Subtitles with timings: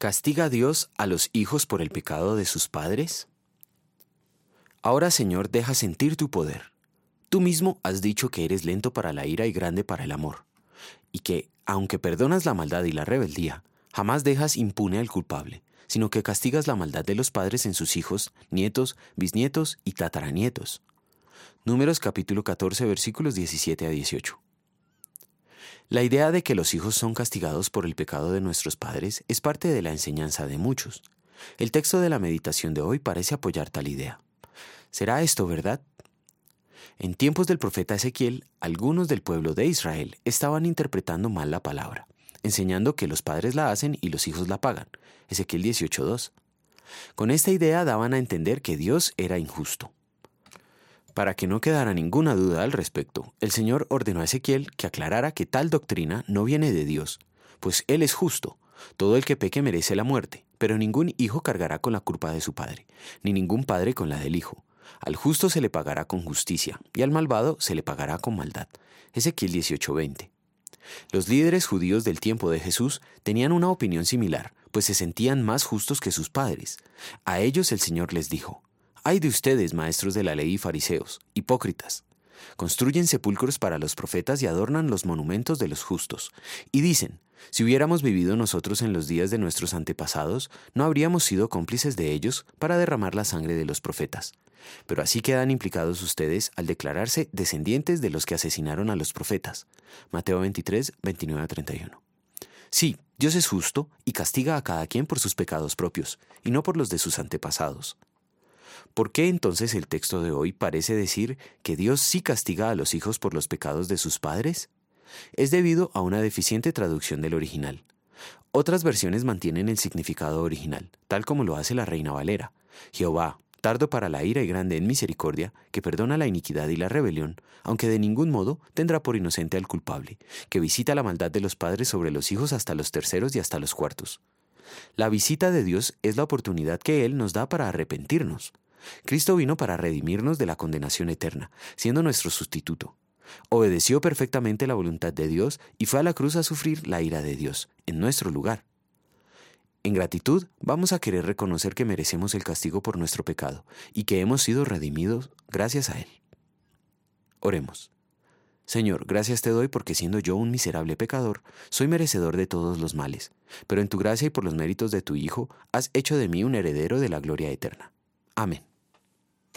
[0.00, 3.28] ¿Castiga Dios a los hijos por el pecado de sus padres?
[4.80, 6.72] Ahora, Señor, deja sentir tu poder.
[7.28, 10.46] Tú mismo has dicho que eres lento para la ira y grande para el amor,
[11.12, 16.08] y que, aunque perdonas la maldad y la rebeldía, jamás dejas impune al culpable, sino
[16.08, 20.80] que castigas la maldad de los padres en sus hijos, nietos, bisnietos y tataranietos.
[21.66, 24.40] Números capítulo 14 versículos 17 a 18.
[25.90, 29.40] La idea de que los hijos son castigados por el pecado de nuestros padres es
[29.40, 31.02] parte de la enseñanza de muchos.
[31.58, 34.20] El texto de la meditación de hoy parece apoyar tal idea.
[34.92, 35.80] ¿Será esto verdad?
[37.00, 42.06] En tiempos del profeta Ezequiel, algunos del pueblo de Israel estaban interpretando mal la palabra,
[42.44, 44.86] enseñando que los padres la hacen y los hijos la pagan.
[45.28, 46.30] Ezequiel 18.2.
[47.16, 49.90] Con esta idea daban a entender que Dios era injusto.
[51.14, 55.32] Para que no quedara ninguna duda al respecto, el Señor ordenó a Ezequiel que aclarara
[55.32, 57.18] que tal doctrina no viene de Dios,
[57.58, 58.58] pues Él es justo.
[58.96, 62.40] Todo el que peque merece la muerte, pero ningún hijo cargará con la culpa de
[62.40, 62.86] su padre,
[63.22, 64.64] ni ningún padre con la del hijo.
[65.00, 68.68] Al justo se le pagará con justicia, y al malvado se le pagará con maldad.
[69.12, 70.30] Ezequiel 18:20.
[71.12, 75.64] Los líderes judíos del tiempo de Jesús tenían una opinión similar, pues se sentían más
[75.64, 76.78] justos que sus padres.
[77.24, 78.62] A ellos el Señor les dijo,
[79.02, 82.04] Ay de ustedes, maestros de la ley y fariseos, hipócritas.
[82.56, 86.32] Construyen sepulcros para los profetas y adornan los monumentos de los justos.
[86.70, 91.48] Y dicen, si hubiéramos vivido nosotros en los días de nuestros antepasados, no habríamos sido
[91.48, 94.32] cómplices de ellos para derramar la sangre de los profetas.
[94.86, 99.66] Pero así quedan implicados ustedes al declararse descendientes de los que asesinaron a los profetas.
[100.10, 102.02] Mateo 23, 29 a 31.
[102.70, 106.62] Sí, Dios es justo y castiga a cada quien por sus pecados propios, y no
[106.62, 107.96] por los de sus antepasados.
[108.94, 112.94] ¿Por qué entonces el texto de hoy parece decir que Dios sí castiga a los
[112.94, 114.68] hijos por los pecados de sus padres?
[115.34, 117.82] Es debido a una deficiente traducción del original.
[118.52, 122.52] Otras versiones mantienen el significado original, tal como lo hace la Reina Valera.
[122.92, 126.88] Jehová, tardo para la ira y grande en misericordia, que perdona la iniquidad y la
[126.88, 130.18] rebelión, aunque de ningún modo tendrá por inocente al culpable,
[130.48, 133.58] que visita la maldad de los padres sobre los hijos hasta los terceros y hasta
[133.58, 134.20] los cuartos.
[134.96, 138.52] La visita de Dios es la oportunidad que Él nos da para arrepentirnos.
[139.04, 142.96] Cristo vino para redimirnos de la condenación eterna, siendo nuestro sustituto.
[143.48, 147.22] Obedeció perfectamente la voluntad de Dios y fue a la cruz a sufrir la ira
[147.22, 148.64] de Dios, en nuestro lugar.
[149.82, 153.64] En gratitud vamos a querer reconocer que merecemos el castigo por nuestro pecado
[153.94, 156.08] y que hemos sido redimidos gracias a Él.
[157.40, 157.90] Oremos.
[158.66, 162.94] Señor, gracias te doy porque siendo yo un miserable pecador, soy merecedor de todos los
[162.94, 163.32] males,
[163.66, 166.44] pero en tu gracia y por los méritos de tu Hijo, has hecho de mí
[166.44, 167.90] un heredero de la gloria eterna.
[168.36, 168.69] Amén.